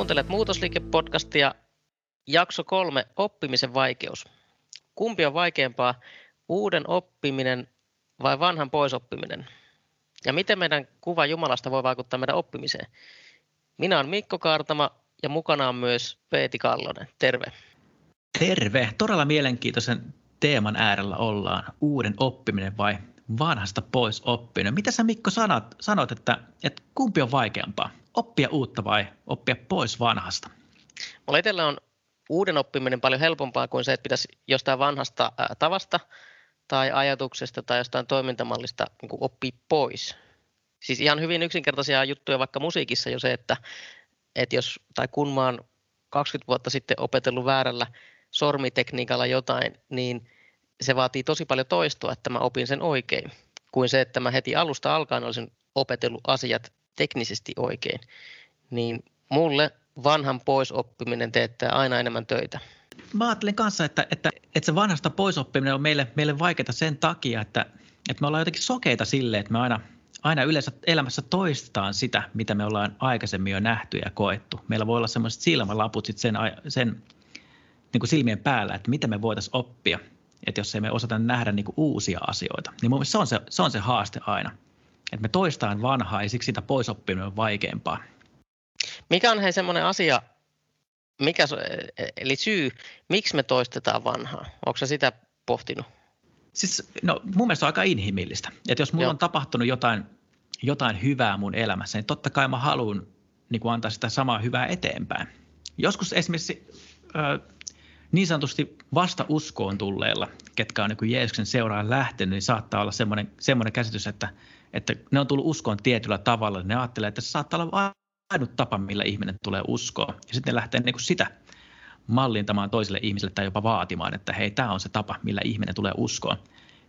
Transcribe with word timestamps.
Kuuntelet 0.00 0.28
Muutosliike-podcastia, 0.28 1.54
jakso 2.26 2.64
kolme, 2.64 3.06
oppimisen 3.16 3.74
vaikeus. 3.74 4.28
Kumpi 4.94 5.24
on 5.24 5.34
vaikeampaa, 5.34 6.00
uuden 6.48 6.88
oppiminen 6.88 7.68
vai 8.22 8.38
vanhan 8.38 8.70
poisoppiminen? 8.70 9.46
Ja 10.24 10.32
miten 10.32 10.58
meidän 10.58 10.88
kuva 11.00 11.26
Jumalasta 11.26 11.70
voi 11.70 11.82
vaikuttaa 11.82 12.18
meidän 12.18 12.36
oppimiseen? 12.36 12.86
Minä 13.78 13.96
olen 13.96 14.08
Mikko 14.08 14.38
Kaartama 14.38 14.90
ja 15.22 15.28
mukana 15.28 15.68
on 15.68 15.74
myös 15.74 16.18
Peeti 16.30 16.58
Kallonen. 16.58 17.08
Terve. 17.18 17.52
Terve. 18.38 18.88
Todella 18.98 19.24
mielenkiintoisen 19.24 20.14
teeman 20.40 20.76
äärellä 20.76 21.16
ollaan. 21.16 21.64
Uuden 21.80 22.14
oppiminen 22.16 22.76
vai 22.76 22.98
vanhasta 23.38 23.82
pois 23.82 24.22
oppiminen. 24.24 24.74
Mitä 24.74 24.90
sä 24.90 25.04
Mikko 25.04 25.30
sanot, 25.30 25.74
sanot 25.80 26.12
että, 26.12 26.38
että 26.64 26.82
kumpi 26.94 27.22
on 27.22 27.30
vaikeampaa? 27.30 27.99
Oppia 28.14 28.48
uutta 28.50 28.84
vai 28.84 29.06
oppia 29.26 29.56
pois 29.68 30.00
vanhasta? 30.00 30.50
Mulla 31.26 31.38
itsellä 31.38 31.66
on 31.66 31.76
uuden 32.28 32.58
oppiminen 32.58 33.00
paljon 33.00 33.20
helpompaa 33.20 33.68
kuin 33.68 33.84
se, 33.84 33.92
että 33.92 34.02
pitäisi 34.02 34.28
jostain 34.46 34.78
vanhasta 34.78 35.32
tavasta 35.58 36.00
tai 36.68 36.90
ajatuksesta 36.92 37.62
tai 37.62 37.78
jostain 37.78 38.06
toimintamallista 38.06 38.84
niin 39.02 39.10
oppia 39.20 39.50
pois. 39.68 40.16
Siis 40.82 41.00
ihan 41.00 41.20
hyvin 41.20 41.42
yksinkertaisia 41.42 42.04
juttuja 42.04 42.38
vaikka 42.38 42.60
musiikissa 42.60 43.10
jo 43.10 43.18
se, 43.18 43.32
että, 43.32 43.56
että 44.36 44.56
jos 44.56 44.80
tai 44.94 45.08
kun 45.08 45.34
mä 45.34 45.44
oon 45.44 45.64
20 46.10 46.46
vuotta 46.48 46.70
sitten 46.70 47.00
opetellut 47.00 47.44
väärällä 47.44 47.86
sormitekniikalla 48.30 49.26
jotain, 49.26 49.74
niin 49.88 50.30
se 50.80 50.96
vaatii 50.96 51.24
tosi 51.24 51.44
paljon 51.44 51.66
toistoa, 51.66 52.12
että 52.12 52.30
mä 52.30 52.38
opin 52.38 52.66
sen 52.66 52.82
oikein, 52.82 53.32
kuin 53.72 53.88
se, 53.88 54.00
että 54.00 54.20
mä 54.20 54.30
heti 54.30 54.56
alusta 54.56 54.96
alkaen 54.96 55.24
olisin 55.24 55.52
opetellut 55.74 56.20
asiat 56.26 56.72
teknisesti 57.00 57.52
oikein. 57.56 58.00
Niin 58.70 59.04
mulle 59.30 59.70
vanhan 60.04 60.40
poisoppiminen 60.40 61.32
teettää 61.32 61.72
aina 61.72 62.00
enemmän 62.00 62.26
töitä. 62.26 62.60
Mä 63.12 63.28
ajattelen 63.28 63.54
kanssa, 63.54 63.84
että, 63.84 64.06
että, 64.10 64.30
että 64.54 64.66
se 64.66 64.74
vanhasta 64.74 65.10
poisoppiminen 65.10 65.74
on 65.74 65.82
meille, 65.82 66.06
meille 66.16 66.38
vaikeaa 66.38 66.72
sen 66.72 66.96
takia, 66.96 67.40
että, 67.40 67.66
että 68.10 68.20
me 68.20 68.26
ollaan 68.26 68.40
jotenkin 68.40 68.62
sokeita 68.62 69.04
sille, 69.04 69.38
että 69.38 69.52
me 69.52 69.58
aina, 69.58 69.80
aina 70.22 70.42
yleensä 70.42 70.72
elämässä 70.86 71.22
toistetaan 71.22 71.94
sitä, 71.94 72.22
mitä 72.34 72.54
me 72.54 72.64
ollaan 72.64 72.96
aikaisemmin 72.98 73.52
jo 73.52 73.60
nähty 73.60 73.98
ja 73.98 74.10
koettu. 74.10 74.60
Meillä 74.68 74.86
voi 74.86 74.96
olla 74.96 75.06
semmoiset 75.06 75.40
silmälaput 75.40 76.06
sit 76.06 76.18
sen, 76.18 76.34
sen 76.68 77.02
niin 77.92 78.00
kuin 78.00 78.08
silmien 78.08 78.38
päällä, 78.38 78.74
että 78.74 78.90
mitä 78.90 79.06
me 79.06 79.22
voitaisiin 79.22 79.56
oppia, 79.56 79.98
että 80.46 80.60
jos 80.60 80.74
ei 80.74 80.80
me 80.80 80.90
osata 80.90 81.18
nähdä 81.18 81.52
niin 81.52 81.64
kuin 81.64 81.74
uusia 81.76 82.20
asioita. 82.26 82.72
Niin 82.82 82.90
mun 82.90 83.06
se 83.06 83.18
on 83.18 83.26
se, 83.26 83.40
se 83.50 83.62
on 83.62 83.70
se 83.70 83.78
haaste 83.78 84.20
aina, 84.26 84.50
että 85.12 85.22
me 85.22 85.28
toistaan 85.28 85.82
vanhaa 85.82 86.22
ja 86.22 86.28
siksi 86.28 86.46
sitä 86.46 86.62
poisoppiminen 86.62 87.26
on 87.26 87.36
vaikeampaa. 87.36 88.02
Mikä 89.10 89.30
on 89.30 89.40
hei 89.40 89.52
semmoinen 89.52 89.84
asia, 89.84 90.22
mikä, 91.20 91.44
eli 92.16 92.36
syy, 92.36 92.70
miksi 93.08 93.36
me 93.36 93.42
toistetaan 93.42 94.04
vanhaa? 94.04 94.46
Onko 94.66 94.76
se 94.76 94.86
sitä 94.86 95.12
pohtinut? 95.46 95.86
Siis, 96.52 96.90
no, 97.02 97.20
mun 97.34 97.46
mielestä 97.46 97.66
on 97.66 97.68
aika 97.68 97.82
inhimillistä. 97.82 98.52
Että 98.68 98.82
jos 98.82 98.92
mulla 98.92 99.04
Joo. 99.04 99.10
on 99.10 99.18
tapahtunut 99.18 99.68
jotain, 99.68 100.04
jotain 100.62 101.02
hyvää 101.02 101.36
mun 101.36 101.54
elämässä, 101.54 101.98
niin 101.98 102.06
totta 102.06 102.30
kai 102.30 102.48
mä 102.48 102.58
haluan 102.58 103.06
niin 103.50 103.60
kuin 103.60 103.72
antaa 103.72 103.90
sitä 103.90 104.08
samaa 104.08 104.38
hyvää 104.38 104.66
eteenpäin. 104.66 105.28
Joskus 105.78 106.12
esimerkiksi 106.12 106.68
ö, 107.16 107.40
niin 108.12 108.26
sanotusti 108.26 108.78
vasta 108.94 109.26
uskoon 109.28 109.78
tulleilla, 109.78 110.28
ketkä 110.54 110.84
on 110.84 110.90
niin 110.90 111.10
Jeesuksen 111.10 111.46
seuraan 111.46 111.90
lähtenyt, 111.90 112.30
niin 112.30 112.42
saattaa 112.42 112.82
olla 112.82 112.92
semmoinen, 112.92 113.30
semmoinen 113.40 113.72
käsitys, 113.72 114.06
että, 114.06 114.28
että 114.72 114.94
ne 115.10 115.20
on 115.20 115.26
tullut 115.26 115.46
uskoon 115.46 115.76
tietyllä 115.76 116.18
tavalla. 116.18 116.58
Niin 116.58 116.68
ne 116.68 116.76
ajattelee, 116.76 117.08
että 117.08 117.20
se 117.20 117.28
saattaa 117.30 117.62
olla 117.62 117.92
ainut 118.32 118.56
tapa, 118.56 118.78
millä 118.78 119.04
ihminen 119.04 119.34
tulee 119.44 119.62
uskoon. 119.68 120.14
Ja 120.28 120.34
sitten 120.34 120.52
ne 120.52 120.54
lähtee 120.54 120.80
niin 120.80 120.92
kuin 120.92 121.02
sitä 121.02 121.26
mallintamaan 122.06 122.70
toiselle 122.70 123.00
ihmiselle 123.02 123.32
tai 123.34 123.44
jopa 123.44 123.62
vaatimaan, 123.62 124.14
että 124.14 124.32
hei, 124.32 124.50
tämä 124.50 124.72
on 124.72 124.80
se 124.80 124.88
tapa, 124.88 125.16
millä 125.22 125.40
ihminen 125.44 125.74
tulee 125.74 125.92
uskoon. 125.96 126.36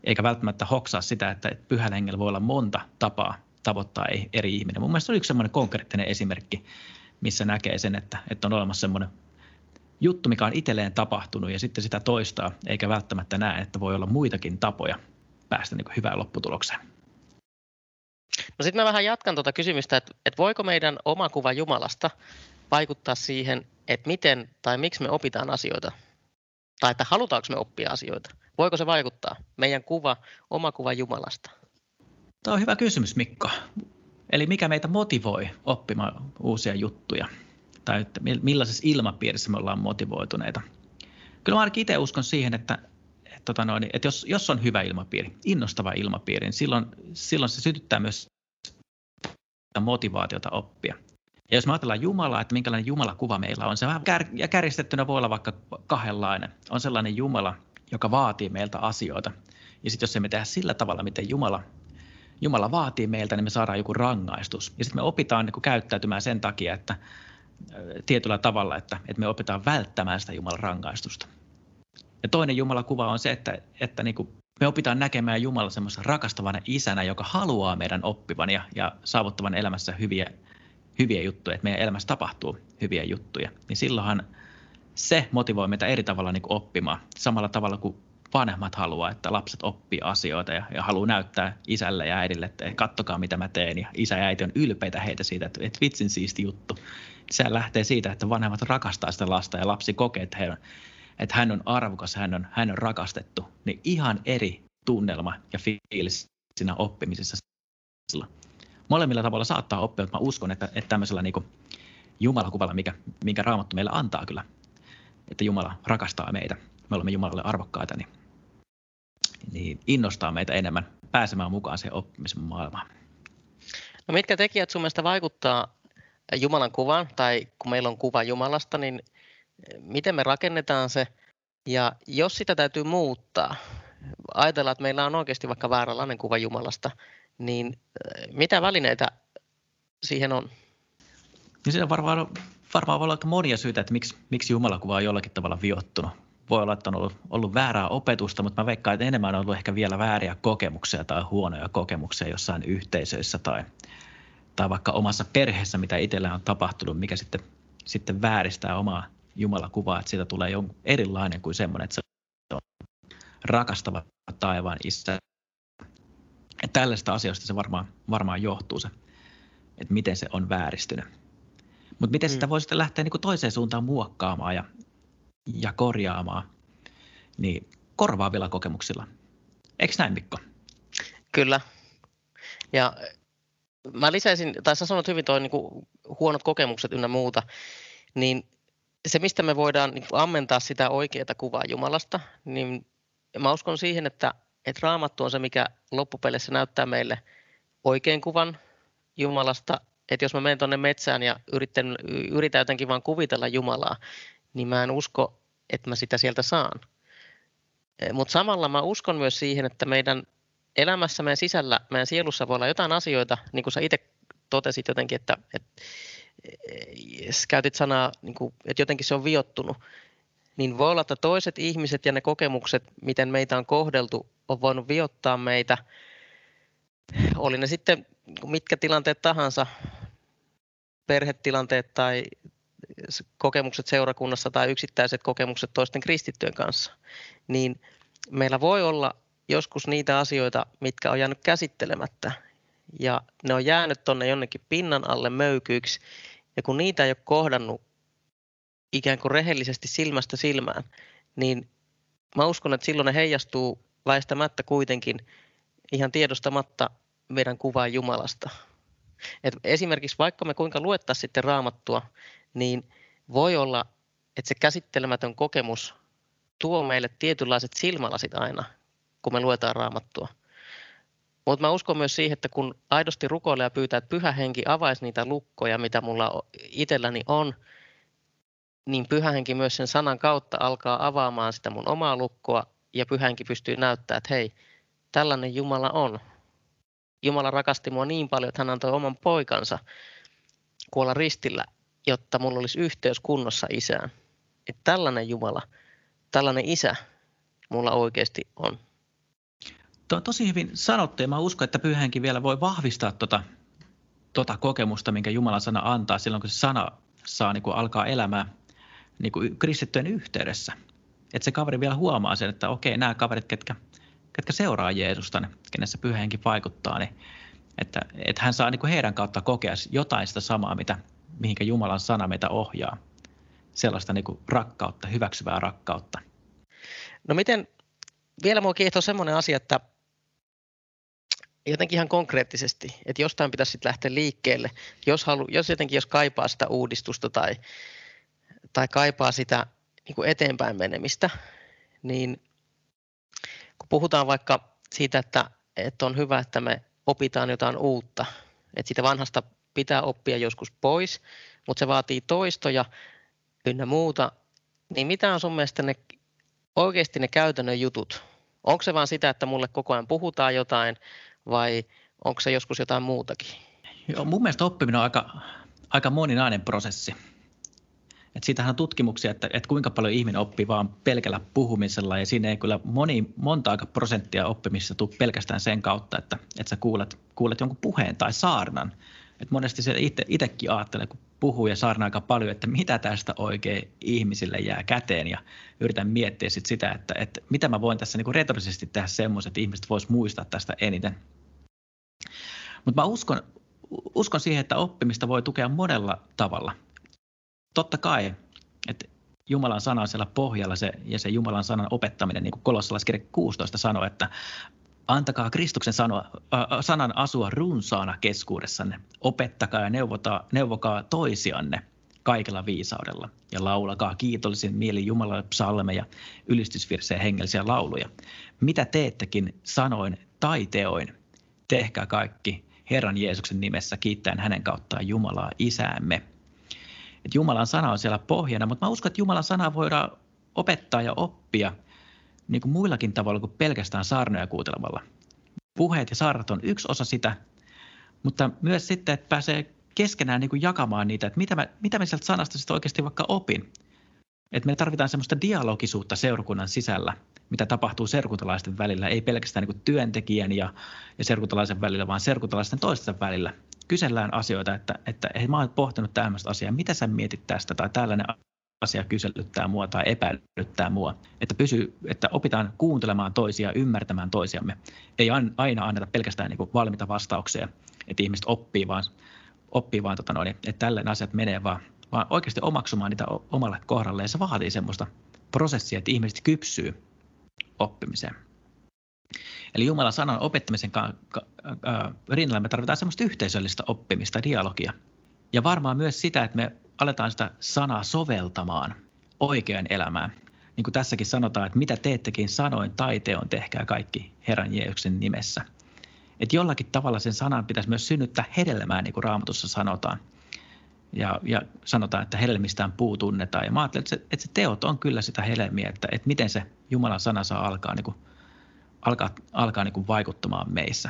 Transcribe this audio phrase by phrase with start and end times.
[0.03, 4.81] Eikä välttämättä hoksaa sitä, että pyhällä hengellä voi olla monta tapaa tavoittaa eri ihminen.
[4.81, 6.65] Mun mielestä se on yksi semmoinen konkreettinen esimerkki,
[7.21, 9.09] missä näkee sen, että, että on olemassa semmoinen
[9.99, 14.05] juttu, mikä on itselleen tapahtunut ja sitten sitä toistaa, eikä välttämättä näe, että voi olla
[14.05, 14.99] muitakin tapoja
[15.49, 16.90] päästä niin hyvään lopputulokseen.
[18.59, 22.09] No sitten mä vähän jatkan tuota kysymystä, että, että voiko meidän oma kuva Jumalasta
[22.71, 25.91] vaikuttaa siihen, että miten tai miksi me opitaan asioita?
[26.79, 28.29] Tai että halutaanko me oppia asioita?
[28.57, 30.17] Voiko se vaikuttaa, meidän kuva,
[30.49, 31.51] oma kuva Jumalasta?
[32.43, 33.49] Tämä on hyvä kysymys, Mikko.
[34.31, 37.27] Eli mikä meitä motivoi oppimaan uusia juttuja?
[37.85, 40.61] Tai että millaisessa ilmapiirissä me ollaan motivoituneita?
[41.43, 42.77] Kyllä mä ainakin itse uskon siihen, että,
[43.45, 47.99] tota noin, että jos, jos on hyvä ilmapiiri, innostava ilmapiiri, niin silloin, silloin se sytyttää
[47.99, 48.25] myös
[49.79, 50.95] motivaatiota oppia.
[51.51, 55.07] Ja jos me ajatellaan Jumalaa, että minkälainen Jumalakuva meillä on, se vähän kär, ja kärjistettynä
[55.07, 55.53] voi olla vaikka
[55.87, 56.49] kahdenlainen.
[56.69, 57.55] On sellainen Jumala,
[57.91, 59.31] joka vaatii meiltä asioita.
[59.83, 61.63] Ja sitten jos emme tehdä sillä tavalla, miten Jumala,
[62.41, 64.73] Jumala vaatii meiltä, niin me saadaan joku rangaistus.
[64.77, 66.95] Ja sitten me opitaan niin käyttäytymään sen takia, että
[68.05, 71.27] tietyllä tavalla, että, että me opitaan välttämään sitä Jumalan rangaistusta.
[72.23, 76.59] Ja toinen Jumalakuva on se, että, että niin kuin me opitaan näkemään Jumala semmoisena rakastavana
[76.65, 80.25] isänä, joka haluaa meidän oppivan ja, ja saavuttavan elämässä hyviä,
[80.99, 83.49] hyviä juttuja, että meidän elämässä tapahtuu hyviä juttuja.
[83.69, 84.23] Niin silloinhan
[84.95, 86.99] se motivoi meitä eri tavalla niin kuin oppimaan.
[87.17, 87.95] Samalla tavalla kuin
[88.33, 93.17] vanhemmat haluaa, että lapset oppii asioita ja, ja haluaa näyttää isälle ja äidille, että kattokaa
[93.17, 93.77] mitä mä teen.
[93.77, 96.77] Ja isä ja äiti on ylpeitä heitä siitä, että, että vitsin siisti juttu.
[97.31, 100.57] Se lähtee siitä, että vanhemmat rakastaa sitä lasta ja lapsi kokee, että he on
[101.21, 106.25] että hän on arvokas, hän on, hän on rakastettu, niin ihan eri tunnelma ja fiilis
[106.57, 107.37] siinä oppimisessa.
[108.87, 111.33] Molemmilla tavalla saattaa oppia, mutta mä uskon, että, että tämmöisellä niin
[112.19, 112.93] Jumalakuvalla, mikä,
[113.25, 114.45] minkä Raamattu meille antaa kyllä,
[115.31, 116.55] että Jumala rakastaa meitä,
[116.89, 118.07] me olemme Jumalalle arvokkaita, niin,
[119.51, 122.87] niin innostaa meitä enemmän pääsemään mukaan siihen oppimisen maailmaan.
[124.07, 125.75] No mitkä tekijät sun mielestä vaikuttaa
[126.35, 129.01] Jumalan kuvaan, tai kun meillä on kuva Jumalasta, niin
[129.79, 131.07] miten me rakennetaan se,
[131.65, 133.55] ja jos sitä täytyy muuttaa,
[134.33, 136.91] ajatellaan, että meillä on oikeasti vaikka vääränlainen kuva Jumalasta,
[137.37, 139.07] niin äh, mitä välineitä
[140.03, 140.49] siihen on?
[141.65, 142.27] Niin siinä varmaan,
[142.73, 146.11] varmaan voi olla aika monia syitä, että miksi, miksi Jumalakuva on jollakin tavalla viottunut.
[146.49, 149.55] Voi olla, että on ollut, ollut väärää opetusta, mutta mä veikkaan, että enemmän on ollut
[149.55, 153.63] ehkä vielä vääriä kokemuksia tai huonoja kokemuksia jossain yhteisöissä tai,
[154.55, 157.41] tai vaikka omassa perheessä, mitä itsellä on tapahtunut, mikä sitten,
[157.85, 159.05] sitten vääristää omaa
[159.35, 162.01] Jumala kuvaa, että siitä tulee jonkun erilainen kuin semmoinen, että se
[162.53, 162.59] on
[163.45, 164.03] rakastava
[164.39, 165.17] taivaan isä.
[166.63, 168.89] Että tällaista asioista se varmaan, varmaan johtuu se,
[169.77, 171.05] että miten se on vääristynyt.
[171.99, 172.33] Mutta miten mm.
[172.33, 174.63] sitä voi sitten lähteä niin kuin toiseen suuntaan muokkaamaan ja,
[175.45, 176.49] ja korjaamaan,
[177.37, 179.07] niin korvaavilla kokemuksilla.
[179.79, 180.37] Eikö näin, Mikko?
[181.31, 181.61] Kyllä.
[182.73, 182.93] Ja
[183.93, 185.87] mä lisäisin, tai sä sanot hyvin toi niin kuin
[186.19, 187.43] huonot kokemukset ynnä muuta,
[188.15, 188.43] niin
[189.07, 192.85] se, mistä me voidaan niin ammentaa sitä oikeaa kuvaa Jumalasta, niin
[193.39, 194.33] mä uskon siihen, että,
[194.65, 197.19] että raamattu on se, mikä loppupeleissä näyttää meille
[197.83, 198.57] oikein kuvan
[199.17, 199.81] Jumalasta.
[200.09, 201.95] Että jos mä menen tuonne metsään ja yritän,
[202.31, 203.95] yritän jotenkin vaan kuvitella Jumalaa,
[204.53, 206.79] niin mä en usko, että mä sitä sieltä saan.
[208.13, 210.23] Mutta samalla mä uskon myös siihen, että meidän
[210.75, 213.99] elämässä, meidän sisällä, meidän sielussa voi olla jotain asioita, niin kuin sä itse
[214.49, 215.81] totesit jotenkin, että, että
[217.47, 219.77] käytit sanaa, niin kuin, että jotenkin se on viottunut,
[220.57, 224.87] niin voi olla, että toiset ihmiset ja ne kokemukset, miten meitä on kohdeltu, on voinut
[224.87, 225.77] viottaa meitä,
[227.35, 228.05] oli ne sitten
[228.45, 229.65] mitkä tilanteet tahansa,
[231.07, 232.23] perhetilanteet tai
[233.37, 236.91] kokemukset seurakunnassa tai yksittäiset kokemukset toisten kristittyjen kanssa,
[237.47, 237.81] niin
[238.29, 239.15] meillä voi olla
[239.47, 242.31] joskus niitä asioita, mitkä on jäänyt käsittelemättä.
[242.99, 245.99] Ja ne on jäänyt tuonne jonnekin pinnan alle möykyiksi
[246.55, 247.81] ja kun niitä ei ole kohdannut
[248.91, 250.83] ikään kuin rehellisesti silmästä silmään,
[251.35, 251.69] niin
[252.35, 255.25] mä uskon, että silloin ne heijastuu väistämättä kuitenkin
[255.91, 256.89] ihan tiedostamatta
[257.29, 258.49] meidän kuvaa Jumalasta.
[259.43, 262.01] Et esimerkiksi vaikka me kuinka luettaisiin sitten raamattua,
[262.53, 262.89] niin
[263.33, 263.85] voi olla,
[264.37, 265.95] että se käsittelemätön kokemus
[266.59, 268.63] tuo meille tietynlaiset silmälasit aina,
[269.21, 270.27] kun me luetaan raamattua.
[271.45, 275.05] Mutta mä uskon myös siihen, että kun aidosti rukoilee ja pyytää, että pyhä henki avaisi
[275.05, 277.53] niitä lukkoja, mitä mulla itselläni on,
[278.85, 283.25] niin pyhä henki myös sen sanan kautta alkaa avaamaan sitä mun omaa lukkoa ja pyhä
[283.25, 284.53] henki pystyy näyttämään, että hei,
[285.11, 286.19] tällainen Jumala on.
[287.21, 289.79] Jumala rakasti mua niin paljon, että hän antoi oman poikansa
[290.91, 291.65] kuolla ristillä,
[292.07, 294.11] jotta mulla olisi yhteys kunnossa isään.
[294.67, 295.61] Että tällainen Jumala,
[296.31, 296.95] tällainen isä
[297.69, 298.79] mulla oikeasti on.
[300.11, 303.43] Tuo on tosi hyvin sanottu ja mä uskon, että pyhänkin vielä voi vahvistaa tuota,
[304.33, 306.91] tuota kokemusta, minkä Jumalan sana antaa silloin, kun se sana
[307.25, 308.53] saa niin kuin alkaa elämään
[309.19, 310.73] niin kuin kristittyjen yhteydessä.
[311.33, 313.75] Että se kaveri vielä huomaa sen, että okei, nämä kaverit, ketkä,
[314.33, 315.41] ketkä seuraa Jeesusta,
[315.71, 317.17] kenessä pyhänkin vaikuttaa, niin
[317.77, 320.97] että, että hän saa niin kuin heidän kautta kokea jotain sitä samaa, mitä,
[321.39, 322.97] mihinkä Jumalan sana meitä ohjaa.
[323.73, 326.19] Sellaista niin kuin rakkautta, hyväksyvää rakkautta.
[327.27, 327.67] No miten,
[328.43, 329.79] vielä mua kiehtoo semmoinen asia, että
[331.65, 334.71] jotenkin ihan konkreettisesti, että jostain pitäisi sitten lähteä liikkeelle,
[335.05, 337.55] jos, halu, jos jotenkin jos kaipaa sitä uudistusta tai,
[338.73, 339.65] tai kaipaa sitä
[340.07, 341.29] niin kuin eteenpäin menemistä,
[342.03, 342.41] niin
[343.77, 348.25] kun puhutaan vaikka siitä, että, että on hyvä, että me opitaan jotain uutta,
[348.75, 349.43] että siitä vanhasta
[349.73, 351.21] pitää oppia joskus pois,
[351.67, 352.85] mutta se vaatii toistoja
[353.65, 354.31] ynnä muuta,
[354.95, 355.95] niin mitä on sun mielestä ne,
[356.75, 358.23] oikeasti ne käytännön jutut?
[358.63, 360.97] Onko se vaan sitä, että mulle koko ajan puhutaan jotain
[361.45, 361.83] vai
[362.25, 363.47] onko se joskus jotain muutakin?
[364.07, 365.41] Joo, mun mielestä oppiminen on aika,
[365.89, 367.15] aika moninainen prosessi.
[368.35, 372.49] Et siitähän on tutkimuksia, että, että kuinka paljon ihminen oppii vaan pelkällä puhumisella ja siinä
[372.49, 377.19] ei kyllä moni, monta aika prosenttia oppimisessa tule pelkästään sen kautta, että, että sä kuulet,
[377.35, 378.93] kuulet jonkun puheen tai saarnan.
[379.39, 383.33] Et monesti se itse, itsekin ajattelee, kun puhuu ja saarnaa aika paljon, että mitä tästä
[383.37, 385.39] oikein ihmisille jää käteen ja
[385.79, 389.61] yritän miettiä sit sitä, että, että mitä mä voin tässä niin retorisesti tehdä semmoisen, että
[389.61, 391.15] ihmiset vois muistaa tästä eniten.
[392.85, 393.41] Mutta mä uskon,
[394.15, 396.71] uskon siihen, että oppimista voi tukea monella tavalla.
[397.73, 398.33] Totta kai,
[398.87, 399.05] että
[399.49, 403.77] Jumalan sana on siellä pohjalla se, ja se Jumalan sanan opettaminen, niin kuin kolossalaiskirja 16
[403.77, 404.29] sanoo, että
[405.07, 408.99] Antakaa Kristuksen sanoa, äh, sanan asua runsaana keskuudessanne.
[409.21, 411.81] Opettakaa ja neuvota, neuvokaa toisianne
[412.23, 416.05] kaikella viisaudella ja laulakaa kiitollisin mieli Jumalalle psalmeja,
[416.47, 418.09] ylistysvirsejä hengellisiä lauluja.
[418.61, 421.20] Mitä teettekin sanoin tai teoin,
[421.71, 426.21] tehkää kaikki Herran Jeesuksen nimessä kiittäen hänen kauttaan Jumalaa isäämme.
[427.25, 430.11] Et Jumalan sana on siellä pohjana, mutta mä uskon, että Jumalan sanaa voidaan
[430.55, 431.73] opettaa ja oppia–
[432.51, 435.01] niin kuin muillakin tavalla kuin pelkästään saarnoja kuuntelemalla.
[435.77, 437.37] Puheet ja saarnat on yksi osa sitä,
[438.23, 442.05] mutta myös sitten, että pääsee keskenään niin kuin jakamaan niitä, että mitä mä, mitä mä
[442.05, 443.73] sieltä sanasta sitten oikeasti vaikka opin.
[444.51, 447.13] Että me tarvitaan semmoista dialogisuutta seurakunnan sisällä,
[447.49, 450.73] mitä tapahtuu serkuntalaisten välillä, ei pelkästään niin työntekijän ja,
[451.17, 453.53] ja serkuntalaisen välillä, vaan serkuntalaisten toisten välillä.
[453.87, 457.89] Kysellään asioita, että, että hei, mä oon pohtinut tämmöistä asiaa, mitä sä mietit tästä, tai
[457.89, 458.25] tällainen
[458.81, 461.15] asia kyselyttää mua tai epäilyttää mua.
[461.41, 464.77] Että, pysy, että opitaan kuuntelemaan toisia, ymmärtämään toisiamme.
[465.19, 467.67] Ei aina anneta pelkästään niin valmiita vastauksia,
[468.07, 469.03] että ihmiset oppii vaan,
[469.71, 471.81] oppii vaan tota noin, että tällainen asiat menee, vaan
[472.11, 474.21] vaan oikeasti omaksumaan niitä omalle kohdalle.
[474.21, 475.07] Ja se vaatii semmoista
[475.51, 477.03] prosessia, että ihmiset kypsyy
[477.79, 478.35] oppimiseen.
[479.75, 480.91] Eli Jumalan sanan opettamisen
[482.29, 484.93] rinnalla me tarvitaan semmoista yhteisöllistä oppimista, dialogia.
[485.53, 488.95] Ja varmaan myös sitä, että me aletaan sitä sanaa soveltamaan
[489.39, 490.33] oikean elämään.
[490.75, 495.65] Niin kuin tässäkin sanotaan, että mitä teettekin sanoin tai teon, tehkää kaikki Herran Jeesuksen nimessä.
[496.39, 500.19] Että jollakin tavalla sen sanan pitäisi myös synnyttää hedelmää, niin kuin Raamatussa sanotaan.
[501.13, 503.65] Ja, ja sanotaan, että hedelmistään puu tunnetaan.
[503.65, 506.49] Ja mä ajattelen, että se, että se teot on kyllä sitä hedelmiä, että, että miten
[506.49, 508.15] se Jumalan sana saa alkaa, niin kuin,
[509.01, 511.09] alkaa, alkaa niin kuin vaikuttamaan meissä.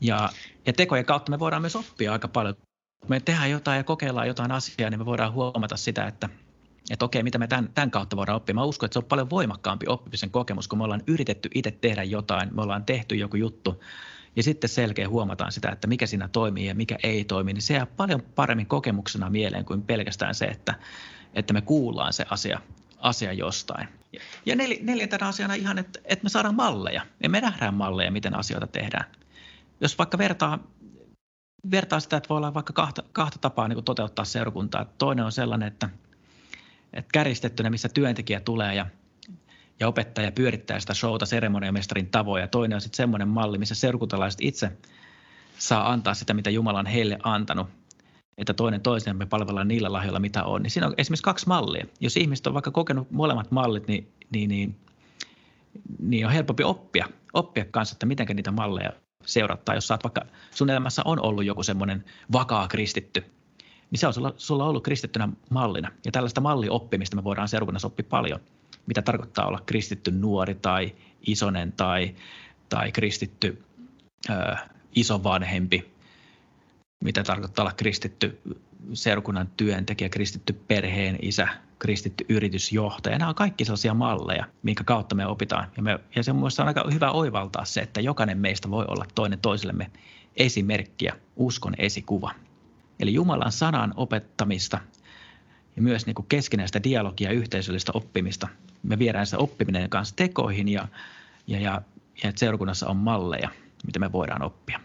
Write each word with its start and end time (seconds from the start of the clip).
Ja, 0.00 0.28
ja 0.66 0.72
tekojen 0.72 1.04
kautta 1.04 1.30
me 1.30 1.38
voidaan 1.38 1.62
myös 1.62 1.76
oppia 1.76 2.12
aika 2.12 2.28
paljon. 2.28 2.54
Kun 3.00 3.10
me 3.10 3.20
tehdään 3.20 3.50
jotain 3.50 3.76
ja 3.76 3.84
kokeillaan 3.84 4.28
jotain 4.28 4.52
asiaa, 4.52 4.90
niin 4.90 5.00
me 5.00 5.06
voidaan 5.06 5.32
huomata 5.32 5.76
sitä, 5.76 6.06
että, 6.06 6.28
että 6.90 7.04
okei, 7.04 7.22
mitä 7.22 7.38
me 7.38 7.46
tämän, 7.46 7.70
tämän 7.74 7.90
kautta 7.90 8.16
voidaan 8.16 8.36
oppia. 8.36 8.54
Mä 8.54 8.64
uskon, 8.64 8.86
että 8.86 8.92
se 8.92 8.98
on 8.98 9.04
paljon 9.04 9.30
voimakkaampi 9.30 9.86
oppimisen 9.88 10.30
kokemus, 10.30 10.68
kun 10.68 10.78
me 10.78 10.84
ollaan 10.84 11.02
yritetty 11.06 11.48
itse 11.54 11.70
tehdä 11.70 12.02
jotain, 12.02 12.54
me 12.54 12.62
ollaan 12.62 12.84
tehty 12.84 13.14
joku 13.14 13.36
juttu 13.36 13.82
ja 14.36 14.42
sitten 14.42 14.70
selkeä 14.70 15.08
huomataan 15.08 15.52
sitä, 15.52 15.68
että 15.68 15.86
mikä 15.86 16.06
siinä 16.06 16.28
toimii 16.28 16.66
ja 16.66 16.74
mikä 16.74 16.98
ei 17.02 17.24
toimi, 17.24 17.52
niin 17.52 17.62
se 17.62 17.74
jää 17.74 17.86
paljon 17.86 18.22
paremmin 18.22 18.66
kokemuksena 18.66 19.30
mieleen 19.30 19.64
kuin 19.64 19.82
pelkästään 19.82 20.34
se, 20.34 20.44
että, 20.44 20.74
että 21.34 21.52
me 21.52 21.60
kuullaan 21.60 22.12
se 22.12 22.26
asia, 22.30 22.60
asia 22.98 23.32
jostain. 23.32 23.88
Ja 24.46 24.56
nel, 24.56 24.76
neljäntenä 24.82 25.28
asiana 25.28 25.54
ihan, 25.54 25.78
että, 25.78 26.00
että 26.04 26.22
me 26.22 26.28
saadaan 26.28 26.54
malleja 26.54 27.06
ja 27.22 27.28
me 27.28 27.40
nähdään 27.40 27.74
malleja, 27.74 28.10
miten 28.10 28.38
asioita 28.38 28.66
tehdään. 28.66 29.04
Jos 29.80 29.98
vaikka 29.98 30.18
vertaa, 30.18 30.58
vertaa 31.70 32.00
sitä, 32.00 32.16
että 32.16 32.28
voi 32.28 32.36
olla 32.36 32.54
vaikka 32.54 32.72
kahta, 32.72 33.02
kahta 33.12 33.38
tapaa 33.38 33.68
niin 33.68 33.76
kuin 33.76 33.84
toteuttaa 33.84 34.24
seurakuntaa. 34.24 34.84
Toinen 34.98 35.24
on 35.24 35.32
sellainen, 35.32 35.68
että, 35.68 35.88
että 36.92 37.10
käristettynä, 37.12 37.70
missä 37.70 37.88
työntekijä 37.88 38.40
tulee 38.40 38.74
ja 38.74 38.86
ja 39.80 39.88
opettaja 39.88 40.32
pyörittää 40.32 40.80
sitä 40.80 40.94
showta 40.94 41.26
seremoniamestarin 41.26 42.10
tavoin. 42.10 42.40
Ja 42.40 42.48
toinen 42.48 42.76
on 42.76 42.80
sitten 42.80 42.96
semmoinen 42.96 43.28
malli, 43.28 43.58
missä 43.58 43.74
seurakuntalaiset 43.74 44.40
itse 44.42 44.72
saa 45.58 45.92
antaa 45.92 46.14
sitä, 46.14 46.34
mitä 46.34 46.50
Jumala 46.50 46.78
on 46.78 46.86
heille 46.86 47.18
antanut, 47.22 47.66
että 48.38 48.54
toinen 48.54 48.80
toisen 48.80 49.16
me 49.16 49.26
palvellaan 49.26 49.68
niillä 49.68 49.92
lahjoilla, 49.92 50.20
mitä 50.20 50.44
on. 50.44 50.62
Niin 50.62 50.70
siinä 50.70 50.86
on 50.86 50.94
esimerkiksi 50.98 51.22
kaksi 51.22 51.48
mallia. 51.48 51.86
Jos 52.00 52.16
ihmiset 52.16 52.46
on 52.46 52.54
vaikka 52.54 52.70
kokenut 52.70 53.10
molemmat 53.10 53.50
mallit, 53.50 53.88
niin, 53.88 54.12
niin, 54.30 54.48
niin, 54.48 54.76
niin 55.98 56.26
on 56.26 56.32
helpompi 56.32 56.64
oppia, 56.64 57.08
oppia 57.32 57.64
kanssa, 57.70 57.94
että 57.94 58.06
miten 58.06 58.26
niitä 58.34 58.50
malleja 58.50 58.92
seurattaa. 59.26 59.74
Jos 59.74 59.86
saat 59.86 60.04
vaikka, 60.04 60.22
sun 60.50 60.70
elämässä 60.70 61.02
on 61.04 61.20
ollut 61.20 61.44
joku 61.44 61.62
semmoinen 61.62 62.04
vakaa 62.32 62.68
kristitty, 62.68 63.24
niin 63.90 63.98
se 63.98 64.06
on 64.06 64.14
sulla, 64.14 64.34
sulla 64.36 64.64
ollut 64.64 64.84
kristittynä 64.84 65.28
mallina. 65.50 65.90
Ja 66.04 66.12
tällaista 66.12 66.40
mallioppimista 66.40 67.16
me 67.16 67.24
voidaan 67.24 67.48
seurakunnassa 67.48 67.88
oppia 67.88 68.06
paljon– 68.10 68.40
mitä 68.86 69.02
tarkoittaa 69.02 69.46
olla 69.46 69.62
kristitty 69.66 70.10
nuori 70.10 70.54
tai 70.54 70.94
isonen 71.26 71.72
tai, 71.72 72.14
tai 72.68 72.92
kristitty 72.92 73.64
ö, 74.30 74.56
isovanhempi, 74.94 75.92
mitä 77.04 77.22
tarkoittaa 77.22 77.62
olla 77.62 77.72
kristitty 77.72 78.40
seurakunnan 78.92 79.48
työntekijä, 79.56 80.08
kristitty 80.08 80.52
perheen 80.52 81.18
isä, 81.22 81.48
kristitty 81.78 82.24
yritysjohtaja. 82.28 83.18
Nämä 83.18 83.28
on 83.28 83.34
kaikki 83.34 83.64
sellaisia 83.64 83.94
malleja, 83.94 84.44
minkä 84.62 84.84
kautta 84.84 85.14
me 85.14 85.26
opitaan. 85.26 85.68
Ja, 85.76 85.82
me, 85.82 85.98
ja 86.16 86.22
se 86.22 86.30
on 86.30 86.36
mielestäni 86.36 86.68
aika 86.68 86.84
hyvä 86.92 87.10
oivaltaa 87.10 87.64
se, 87.64 87.80
että 87.80 88.00
jokainen 88.00 88.38
meistä 88.38 88.70
voi 88.70 88.84
olla 88.88 89.06
toinen 89.14 89.38
toisellemme 89.38 89.90
esimerkkiä, 90.36 91.16
uskon 91.36 91.74
esikuva. 91.78 92.30
Eli 93.00 93.14
Jumalan 93.14 93.52
sanan 93.52 93.94
opettamista 93.96 94.78
ja 95.76 95.82
myös 95.82 96.06
niin 96.06 96.14
kuin 96.14 96.26
keskinäistä 96.28 96.82
dialogia 96.82 97.28
ja 97.28 97.34
yhteisöllistä 97.34 97.92
oppimista 97.94 98.48
me 98.82 98.98
viedään 98.98 99.26
se 99.26 99.36
oppiminen 99.36 99.90
kanssa 99.90 100.16
tekoihin 100.16 100.68
ja, 100.68 100.88
ja, 101.46 101.60
ja, 101.60 101.82
ja 102.22 102.28
että 102.28 102.38
seurakunnassa 102.38 102.86
on 102.86 102.96
malleja, 102.96 103.48
mitä 103.86 103.98
me 103.98 104.12
voidaan 104.12 104.42
oppia. 104.42 104.80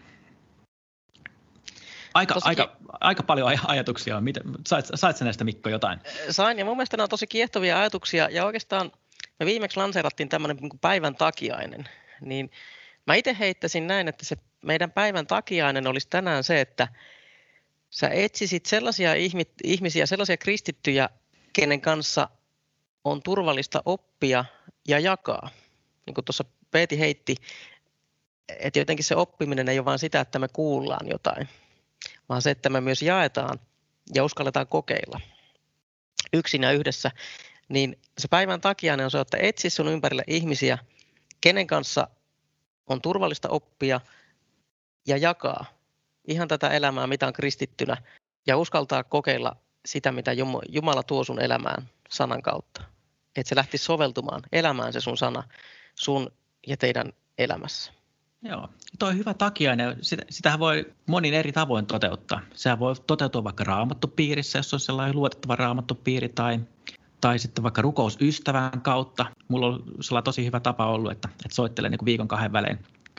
Aika, 2.14 2.34
aika, 2.42 2.76
aika 3.00 3.22
paljon 3.22 3.58
ajatuksia. 3.66 4.20
Mitä, 4.20 4.40
sait, 4.66 4.86
sait 4.94 5.16
sä 5.16 5.24
näistä 5.24 5.44
Mikko 5.44 5.68
jotain? 5.68 5.98
Sain 6.30 6.58
ja 6.58 6.64
mun 6.64 6.76
mielestä 6.76 6.96
nämä 6.96 7.04
on 7.04 7.08
tosi 7.08 7.26
kiehtovia 7.26 7.80
ajatuksia 7.80 8.28
ja 8.30 8.44
oikeastaan 8.44 8.92
me 9.40 9.46
viimeksi 9.46 9.76
lanseerattiin 9.76 10.28
tämmöinen 10.28 10.56
niin 10.56 10.78
päivän 10.80 11.14
takiainen. 11.14 11.88
Niin 12.20 12.50
mä 13.06 13.14
itse 13.14 13.36
heittäisin 13.38 13.86
näin, 13.86 14.08
että 14.08 14.24
se 14.24 14.36
meidän 14.62 14.90
päivän 14.90 15.26
takiainen 15.26 15.86
olisi 15.86 16.08
tänään 16.10 16.44
se, 16.44 16.60
että 16.60 16.88
sä 17.90 18.08
etsisit 18.08 18.66
sellaisia 18.66 19.14
ihmisiä, 19.64 20.06
sellaisia 20.06 20.36
kristittyjä, 20.36 21.08
kenen 21.52 21.80
kanssa 21.80 22.28
on 23.04 23.22
turvallista 23.22 23.82
oppia 23.84 24.44
ja 24.88 24.98
jakaa. 24.98 25.50
Niin 26.06 26.14
kuin 26.14 26.24
tuossa 26.24 26.44
Peeti 26.70 26.98
heitti, 26.98 27.34
että 28.58 28.78
jotenkin 28.78 29.04
se 29.04 29.16
oppiminen 29.16 29.68
ei 29.68 29.78
ole 29.78 29.84
vain 29.84 29.98
sitä, 29.98 30.20
että 30.20 30.38
me 30.38 30.48
kuullaan 30.48 31.08
jotain, 31.08 31.48
vaan 32.28 32.42
se, 32.42 32.50
että 32.50 32.68
me 32.68 32.80
myös 32.80 33.02
jaetaan 33.02 33.60
ja 34.14 34.24
uskalletaan 34.24 34.66
kokeilla 34.66 35.20
yksin 36.32 36.62
ja 36.62 36.72
yhdessä, 36.72 37.10
niin 37.68 37.98
se 38.18 38.28
päivän 38.28 38.60
takia 38.60 38.94
on 38.94 39.10
se, 39.10 39.20
että 39.20 39.38
etsi 39.40 39.70
sun 39.70 39.88
ympärille 39.88 40.24
ihmisiä, 40.26 40.78
kenen 41.40 41.66
kanssa 41.66 42.08
on 42.86 43.02
turvallista 43.02 43.48
oppia 43.48 44.00
ja 45.06 45.16
jakaa 45.16 45.79
ihan 46.30 46.48
tätä 46.48 46.68
elämää, 46.68 47.06
mitä 47.06 47.26
on 47.26 47.32
kristittynä, 47.32 47.96
ja 48.46 48.56
uskaltaa 48.56 49.04
kokeilla 49.04 49.56
sitä, 49.86 50.12
mitä 50.12 50.32
Jumala 50.68 51.02
tuo 51.02 51.24
sun 51.24 51.40
elämään 51.40 51.88
sanan 52.10 52.42
kautta. 52.42 52.82
Että 53.36 53.48
se 53.48 53.56
lähti 53.56 53.78
soveltumaan 53.78 54.42
elämään 54.52 54.92
se 54.92 55.00
sun 55.00 55.16
sana 55.16 55.42
sun 55.94 56.30
ja 56.66 56.76
teidän 56.76 57.12
elämässä. 57.38 57.92
Joo, 58.42 58.68
tuo 58.98 59.08
on 59.08 59.18
hyvä. 59.18 59.34
Sitä, 60.00 60.22
sitähän 60.30 60.60
voi 60.60 60.92
monin 61.06 61.34
eri 61.34 61.52
tavoin 61.52 61.86
toteuttaa. 61.86 62.40
Sehän 62.54 62.78
voi 62.78 62.94
toteutua 63.06 63.44
vaikka 63.44 63.64
raamattupiirissä, 63.64 64.58
jos 64.58 64.74
on 64.74 64.80
sellainen 64.80 65.16
luotettava 65.16 65.56
raamattupiiri, 65.56 66.28
tai, 66.28 66.60
tai 67.20 67.38
sitten 67.38 67.62
vaikka 67.62 67.82
rukousystävän 67.82 68.80
kautta. 68.82 69.26
Mulla 69.48 69.66
on 69.66 69.82
sellainen 70.00 70.24
tosi 70.24 70.44
hyvä 70.44 70.60
tapa 70.60 70.86
ollut, 70.86 71.12
että, 71.12 71.28
että 71.32 71.54
soittelen 71.54 71.90
niin 71.90 72.04
viikon 72.04 72.28
kahden 72.28 72.52
välein 72.52 72.78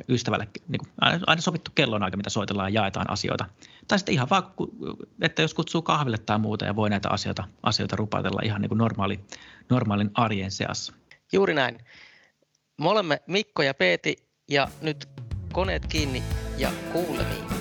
ystävälle 0.10 0.48
niin 0.68 0.80
kuin, 0.80 0.90
aina 1.28 1.42
sovittu 1.42 1.72
kellonaika, 1.76 2.18
mitä 2.18 2.30
soitellaan 2.30 2.74
ja 2.74 2.82
jaetaan 2.82 3.10
asioita. 3.10 3.46
Tai 3.88 4.00
sitten 4.00 4.14
ihan 4.14 4.30
vaan, 4.30 4.44
että 5.22 5.42
jos 5.42 5.54
kutsuu 5.54 5.82
kahville 5.82 6.18
tai 6.18 6.40
muuta 6.40 6.66
ja 6.66 6.76
voi 6.76 6.90
näitä 6.90 7.10
asioita, 7.10 7.44
asioita 7.64 7.96
rupatella 7.96 8.42
ihan 8.44 8.62
niin 8.62 8.70
kuin 8.70 8.78
normaali, 8.78 9.20
normaalin 9.70 10.12
arjen 10.14 10.52
seassa. 10.52 10.94
Juuri 11.34 11.54
näin. 11.54 11.78
Me 12.82 12.90
olemme 12.90 13.22
Mikko 13.28 13.64
ja 13.64 13.74
Peeti 13.74 14.16
ja 14.50 14.68
nyt 14.82 15.10
koneet 15.54 15.86
kiinni 15.86 16.24
ja 16.58 16.72
kuulemiin. 16.94 17.61